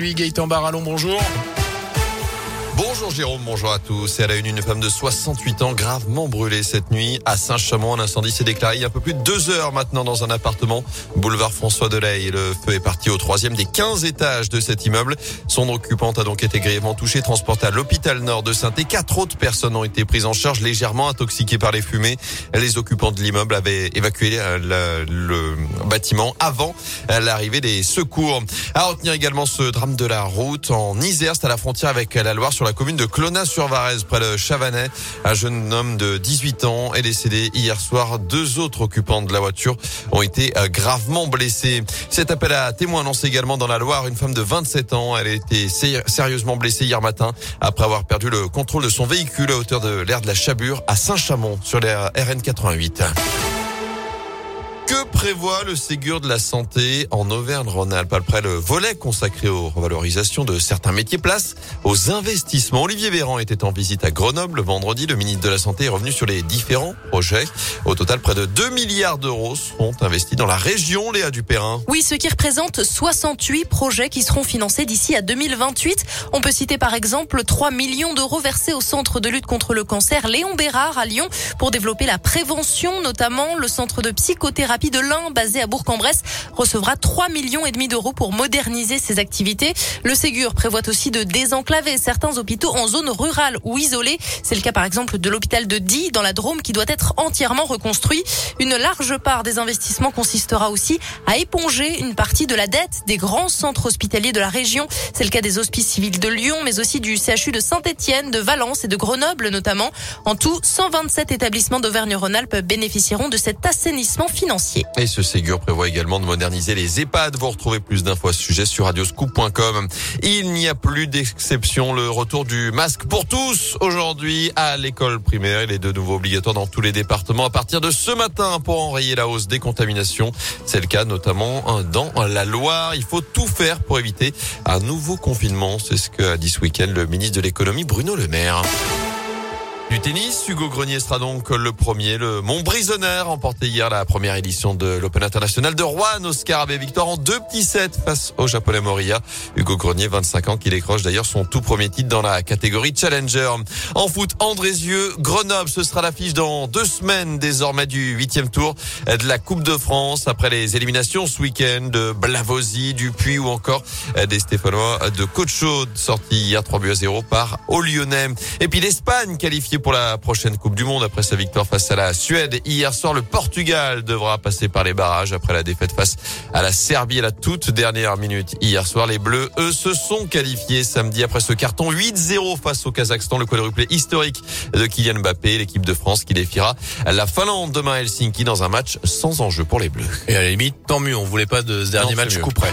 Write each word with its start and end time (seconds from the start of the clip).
Lui, 0.00 0.14
Gaëtan 0.14 0.46
Barallon, 0.46 0.80
bonjour. 0.80 1.20
Bonjour 2.78 3.10
Jérôme, 3.10 3.40
bonjour 3.44 3.72
à 3.72 3.80
tous. 3.80 4.20
Et 4.20 4.22
à 4.22 4.28
la 4.28 4.36
une, 4.36 4.46
une 4.46 4.62
femme 4.62 4.78
de 4.78 4.88
68 4.88 5.62
ans 5.62 5.72
gravement 5.72 6.28
brûlée 6.28 6.62
cette 6.62 6.92
nuit 6.92 7.18
à 7.24 7.36
Saint-Chamond. 7.36 7.96
Un 7.96 8.04
incendie 8.04 8.30
s'est 8.30 8.44
déclaré 8.44 8.76
il 8.76 8.82
y 8.82 8.84
a 8.84 8.86
un 8.86 8.90
peu 8.90 9.00
plus 9.00 9.14
de 9.14 9.18
deux 9.18 9.50
heures 9.50 9.72
maintenant 9.72 10.04
dans 10.04 10.22
un 10.22 10.30
appartement, 10.30 10.84
boulevard 11.16 11.52
François 11.52 11.88
Delay. 11.88 12.30
Le 12.30 12.54
feu 12.64 12.74
est 12.74 12.80
parti 12.80 13.10
au 13.10 13.16
troisième 13.16 13.56
des 13.56 13.64
15 13.64 14.04
étages 14.04 14.48
de 14.48 14.60
cet 14.60 14.86
immeuble. 14.86 15.16
Son 15.48 15.68
occupante 15.70 16.20
a 16.20 16.22
donc 16.22 16.44
été 16.44 16.60
grièvement 16.60 16.94
touchée, 16.94 17.20
transportée 17.20 17.66
à 17.66 17.72
l'hôpital 17.72 18.20
nord 18.20 18.44
de 18.44 18.52
saint 18.52 18.72
et 18.76 18.84
Quatre 18.84 19.18
autres 19.18 19.36
personnes 19.36 19.74
ont 19.74 19.82
été 19.82 20.04
prises 20.04 20.24
en 20.24 20.32
charge, 20.32 20.60
légèrement 20.60 21.08
intoxiquées 21.08 21.58
par 21.58 21.72
les 21.72 21.82
fumées. 21.82 22.16
Les 22.54 22.78
occupants 22.78 23.10
de 23.10 23.20
l'immeuble 23.20 23.56
avaient 23.56 23.90
évacué 23.96 24.38
le, 24.60 25.04
le 25.04 25.56
bâtiment 25.86 26.36
avant 26.38 26.76
l'arrivée 27.08 27.60
des 27.60 27.82
secours. 27.82 28.40
À 28.74 28.84
retenir 28.84 29.14
également 29.14 29.46
ce 29.46 29.64
drame 29.64 29.96
de 29.96 30.06
la 30.06 30.22
route 30.22 30.70
en 30.70 31.00
Isère, 31.00 31.32
c'est 31.34 31.46
à 31.46 31.48
la 31.48 31.56
frontière 31.56 31.90
avec 31.90 32.14
la 32.14 32.34
Loire 32.34 32.52
sur 32.52 32.67
la 32.68 32.74
commune 32.74 32.96
de 32.96 33.06
Clonat-sur-Varèze, 33.06 34.04
près 34.04 34.20
de 34.20 34.36
Chavanais. 34.36 34.90
Un 35.24 35.32
jeune 35.32 35.72
homme 35.72 35.96
de 35.96 36.18
18 36.18 36.64
ans 36.64 36.92
est 36.92 37.00
décédé 37.00 37.48
hier 37.54 37.80
soir. 37.80 38.18
Deux 38.18 38.58
autres 38.58 38.82
occupants 38.82 39.22
de 39.22 39.32
la 39.32 39.40
voiture 39.40 39.74
ont 40.12 40.20
été 40.20 40.52
euh, 40.58 40.68
gravement 40.68 41.28
blessés. 41.28 41.82
Cet 42.10 42.30
appel 42.30 42.52
à 42.52 42.70
témoins 42.74 43.04
lancé 43.04 43.26
également 43.26 43.56
dans 43.56 43.68
la 43.68 43.78
Loire. 43.78 44.06
Une 44.06 44.16
femme 44.16 44.34
de 44.34 44.42
27 44.42 44.92
ans, 44.92 45.16
elle 45.16 45.28
a 45.28 45.32
été 45.32 45.66
sérieusement 45.70 46.58
blessée 46.58 46.84
hier 46.84 47.00
matin 47.00 47.32
après 47.62 47.84
avoir 47.84 48.04
perdu 48.04 48.28
le 48.28 48.48
contrôle 48.48 48.84
de 48.84 48.90
son 48.90 49.06
véhicule 49.06 49.50
à 49.50 49.56
hauteur 49.56 49.80
de 49.80 50.02
l'aire 50.02 50.20
de 50.20 50.26
la 50.26 50.34
Chabure 50.34 50.82
à 50.88 50.94
Saint-Chamond 50.94 51.58
sur 51.62 51.80
la 51.80 52.10
RN88. 52.10 53.57
Que 54.98 55.04
prévoit 55.04 55.62
le 55.64 55.76
Ségur 55.76 56.20
de 56.20 56.28
la 56.28 56.40
santé 56.40 57.06
en 57.12 57.30
Auvergne-Rhône-Alpes 57.30 58.12
Après 58.12 58.40
le 58.40 58.54
volet 58.54 58.96
consacré 58.96 59.48
aux 59.48 59.68
revalorisations 59.68 60.44
de 60.44 60.58
certains 60.58 60.90
métiers, 60.90 61.18
place 61.18 61.54
aux 61.84 62.10
investissements. 62.10 62.82
Olivier 62.82 63.10
Véran 63.10 63.38
était 63.38 63.62
en 63.62 63.70
visite 63.70 64.04
à 64.04 64.10
Grenoble 64.10 64.56
le 64.56 64.62
vendredi. 64.62 65.06
Le 65.06 65.14
ministre 65.14 65.42
de 65.42 65.50
la 65.50 65.58
Santé 65.58 65.84
est 65.84 65.88
revenu 65.88 66.10
sur 66.10 66.26
les 66.26 66.42
différents 66.42 66.94
projets. 67.10 67.44
Au 67.84 67.94
total, 67.94 68.18
près 68.18 68.34
de 68.34 68.44
2 68.46 68.70
milliards 68.70 69.18
d'euros 69.18 69.54
seront 69.54 69.92
investis 70.00 70.36
dans 70.36 70.46
la 70.46 70.56
région, 70.56 71.12
Léa 71.12 71.30
Dupérin. 71.30 71.80
Oui, 71.86 72.02
ce 72.02 72.16
qui 72.16 72.28
représente 72.28 72.82
68 72.82 73.66
projets 73.66 74.08
qui 74.08 74.22
seront 74.22 74.42
financés 74.42 74.84
d'ici 74.84 75.14
à 75.14 75.22
2028. 75.22 76.06
On 76.32 76.40
peut 76.40 76.50
citer 76.50 76.76
par 76.76 76.94
exemple 76.94 77.44
3 77.44 77.70
millions 77.70 78.14
d'euros 78.14 78.40
versés 78.40 78.72
au 78.72 78.80
Centre 78.80 79.20
de 79.20 79.28
lutte 79.28 79.46
contre 79.46 79.74
le 79.74 79.84
cancer 79.84 80.26
Léon 80.26 80.56
Bérard 80.56 80.98
à 80.98 81.04
Lyon 81.04 81.28
pour 81.58 81.70
développer 81.70 82.06
la 82.06 82.18
prévention, 82.18 83.00
notamment 83.02 83.54
le 83.56 83.68
centre 83.68 84.02
de 84.02 84.10
psychothérapie 84.10 84.87
de 84.90 84.98
basé 85.30 85.60
à 85.60 85.66
Bourg-en-Bresse, 85.66 86.22
recevra 86.56 86.96
3 86.96 87.28
millions 87.28 87.66
et 87.66 87.72
demi 87.72 87.88
d'euros 87.88 88.12
pour 88.12 88.32
moderniser 88.32 88.98
ses 88.98 89.18
activités. 89.18 89.74
Le 90.04 90.14
Ségur 90.14 90.54
prévoit 90.54 90.86
aussi 90.88 91.10
de 91.10 91.22
désenclaver 91.22 91.98
certains 91.98 92.38
hôpitaux 92.38 92.74
en 92.74 92.86
zone 92.86 93.08
rurale 93.08 93.58
ou 93.64 93.78
isolée. 93.78 94.18
C'est 94.42 94.54
le 94.54 94.60
cas 94.60 94.72
par 94.72 94.84
exemple 94.84 95.18
de 95.18 95.30
l'hôpital 95.30 95.66
de 95.66 95.78
Die 95.78 96.10
dans 96.12 96.22
la 96.22 96.32
Drôme 96.32 96.62
qui 96.62 96.72
doit 96.72 96.84
être 96.88 97.14
entièrement 97.16 97.64
reconstruit. 97.64 98.22
Une 98.60 98.76
large 98.76 99.18
part 99.18 99.42
des 99.42 99.58
investissements 99.58 100.10
consistera 100.10 100.70
aussi 100.70 100.98
à 101.26 101.36
éponger 101.36 102.00
une 102.00 102.14
partie 102.14 102.46
de 102.46 102.54
la 102.54 102.66
dette 102.66 103.02
des 103.06 103.16
grands 103.16 103.48
centres 103.48 103.86
hospitaliers 103.86 104.32
de 104.32 104.40
la 104.40 104.48
région. 104.48 104.86
C'est 105.14 105.24
le 105.24 105.30
cas 105.30 105.40
des 105.40 105.58
hospices 105.58 105.88
civils 105.88 106.18
de 106.18 106.28
Lyon, 106.28 106.56
mais 106.64 106.80
aussi 106.80 107.00
du 107.00 107.16
CHU 107.16 107.52
de 107.52 107.60
Saint-Etienne, 107.60 108.30
de 108.30 108.38
Valence 108.38 108.84
et 108.84 108.88
de 108.88 108.96
Grenoble 108.96 109.48
notamment. 109.48 109.90
En 110.24 110.36
tout, 110.36 110.58
127 110.62 111.32
établissements 111.32 111.80
d'Auvergne-Rhône-Alpes 111.80 112.56
bénéficieront 112.64 113.28
de 113.28 113.36
cet 113.36 113.64
assainissement 113.66 114.28
financier. 114.28 114.77
Et 114.96 115.06
ce 115.06 115.22
Ségur 115.22 115.60
prévoit 115.60 115.88
également 115.88 116.20
de 116.20 116.24
moderniser 116.24 116.74
les 116.74 117.00
EHPAD. 117.00 117.36
Vous 117.36 117.50
retrouvez 117.50 117.80
plus 117.80 118.02
d'infos 118.02 118.28
à 118.28 118.32
ce 118.32 118.42
sujet 118.42 118.66
sur 118.66 118.84
radioscoop.com. 118.86 119.88
Il 120.22 120.52
n'y 120.52 120.68
a 120.68 120.74
plus 120.74 121.06
d'exception. 121.06 121.92
Le 121.92 122.10
retour 122.10 122.44
du 122.44 122.72
masque 122.72 123.04
pour 123.04 123.26
tous 123.26 123.76
aujourd'hui 123.80 124.52
à 124.56 124.76
l'école 124.76 125.20
primaire. 125.20 125.62
Il 125.62 125.72
est 125.72 125.78
de 125.78 125.92
nouveau 125.92 126.16
obligatoire 126.16 126.54
dans 126.54 126.66
tous 126.66 126.80
les 126.80 126.92
départements 126.92 127.46
à 127.46 127.50
partir 127.50 127.80
de 127.80 127.90
ce 127.90 128.10
matin 128.10 128.60
pour 128.60 128.80
enrayer 128.80 129.14
la 129.14 129.28
hausse 129.28 129.48
des 129.48 129.58
contaminations. 129.58 130.32
C'est 130.66 130.80
le 130.80 130.86
cas 130.86 131.04
notamment 131.04 131.82
dans 131.82 132.12
la 132.26 132.44
Loire. 132.44 132.94
Il 132.94 133.04
faut 133.04 133.20
tout 133.20 133.46
faire 133.46 133.80
pour 133.80 133.98
éviter 133.98 134.32
un 134.64 134.80
nouveau 134.80 135.16
confinement. 135.16 135.78
C'est 135.78 135.96
ce 135.96 136.10
qu'a 136.10 136.36
dit 136.36 136.50
ce 136.50 136.60
week-end 136.60 136.88
le 136.94 137.06
ministre 137.06 137.36
de 137.36 137.40
l'économie 137.40 137.84
Bruno 137.84 138.16
Le 138.16 138.28
Maire. 138.28 138.62
Du 139.90 140.00
tennis, 140.00 140.44
Hugo 140.46 140.68
Grenier 140.68 141.00
sera 141.00 141.18
donc 141.18 141.48
le 141.48 141.72
premier. 141.72 142.18
Le 142.18 142.42
Montbrisonneur 142.42 143.26
remporté 143.26 143.68
hier 143.68 143.88
la 143.88 144.04
première 144.04 144.36
édition 144.36 144.74
de 144.74 144.86
l'Open 144.86 145.22
International 145.22 145.74
de 145.74 145.82
Rouen. 145.82 146.24
Oscar 146.24 146.60
avait 146.60 146.76
victoire 146.76 147.08
en 147.08 147.16
deux 147.16 147.40
petits 147.40 147.64
sets 147.64 147.98
face 148.04 148.34
au 148.36 148.46
japonais 148.46 148.82
Moria. 148.82 149.20
Hugo 149.56 149.78
Grenier, 149.78 150.06
25 150.08 150.48
ans, 150.48 150.56
qui 150.58 150.68
décroche 150.68 151.00
d'ailleurs 151.00 151.24
son 151.24 151.46
tout 151.46 151.62
premier 151.62 151.88
titre 151.88 152.10
dans 152.10 152.20
la 152.20 152.42
catégorie 152.42 152.92
Challenger. 152.94 153.50
En 153.94 154.08
foot, 154.08 154.32
Andrézieux, 154.40 155.14
Grenoble, 155.20 155.70
ce 155.70 155.82
sera 155.82 156.02
l'affiche 156.02 156.34
dans 156.34 156.68
deux 156.68 156.84
semaines 156.84 157.38
désormais 157.38 157.86
du 157.86 158.12
huitième 158.12 158.50
tour 158.50 158.74
de 159.06 159.26
la 159.26 159.38
Coupe 159.38 159.62
de 159.62 159.78
France 159.78 160.28
après 160.28 160.50
les 160.50 160.76
éliminations 160.76 161.26
ce 161.26 161.40
week-end 161.40 161.88
de 161.90 162.12
Blavosi, 162.12 162.92
Dupuis 162.92 163.38
ou 163.38 163.48
encore 163.48 163.82
des 164.28 164.38
Stéphanois 164.38 164.98
de 165.16 165.24
Coach 165.24 165.64
sortis 165.94 166.36
hier 166.36 166.62
3 166.62 166.78
buts 166.78 166.90
à 166.90 166.94
0 166.94 167.22
par 167.22 167.58
au 167.68 167.80
Lyonnais. 167.80 168.28
Et 168.60 168.68
puis 168.68 168.80
l'Espagne 168.80 169.38
qualifiée 169.38 169.77
pour 169.78 169.92
la 169.92 170.18
prochaine 170.18 170.56
Coupe 170.56 170.74
du 170.74 170.84
Monde 170.84 171.02
après 171.02 171.22
sa 171.22 171.36
victoire 171.36 171.66
face 171.66 171.90
à 171.90 171.96
la 171.96 172.12
Suède. 172.12 172.60
Hier 172.64 172.92
soir, 172.92 173.12
le 173.12 173.22
Portugal 173.22 174.02
devra 174.02 174.38
passer 174.38 174.68
par 174.68 174.84
les 174.84 174.94
barrages 174.94 175.32
après 175.32 175.52
la 175.52 175.62
défaite 175.62 175.92
face 175.92 176.16
à 176.52 176.62
la 176.62 176.72
Serbie 176.72 177.18
à 177.18 177.22
la 177.22 177.30
toute 177.30 177.70
dernière 177.70 178.16
minute. 178.16 178.56
Hier 178.60 178.86
soir, 178.86 179.06
les 179.06 179.18
Bleus, 179.18 179.50
eux, 179.58 179.72
se 179.72 179.94
sont 179.94 180.26
qualifiés 180.26 180.84
samedi 180.84 181.22
après 181.22 181.40
ce 181.40 181.52
carton 181.52 181.92
8-0 181.92 182.60
face 182.60 182.86
au 182.86 182.92
Kazakhstan, 182.92 183.38
le 183.38 183.46
quadruplé 183.46 183.86
historique 183.90 184.42
de 184.72 184.86
Kylian 184.86 185.20
Mbappé, 185.20 185.58
l'équipe 185.58 185.84
de 185.84 185.94
France 185.94 186.24
qui 186.24 186.34
défiera 186.34 186.74
la 187.06 187.26
Finlande 187.26 187.72
demain 187.72 187.92
à 187.92 188.00
Helsinki 188.00 188.44
dans 188.44 188.62
un 188.62 188.68
match 188.68 188.98
sans 189.04 189.40
enjeu 189.40 189.64
pour 189.64 189.80
les 189.80 189.88
Bleus. 189.88 190.04
Et 190.28 190.36
à 190.36 190.42
la 190.42 190.50
limite, 190.50 190.76
tant 190.86 191.00
mieux, 191.00 191.16
on 191.16 191.24
voulait 191.24 191.46
pas 191.46 191.62
de 191.62 191.84
ce 191.84 191.90
dernier 191.90 192.14
match 192.14 192.38
coup 192.38 192.50
près. 192.50 192.72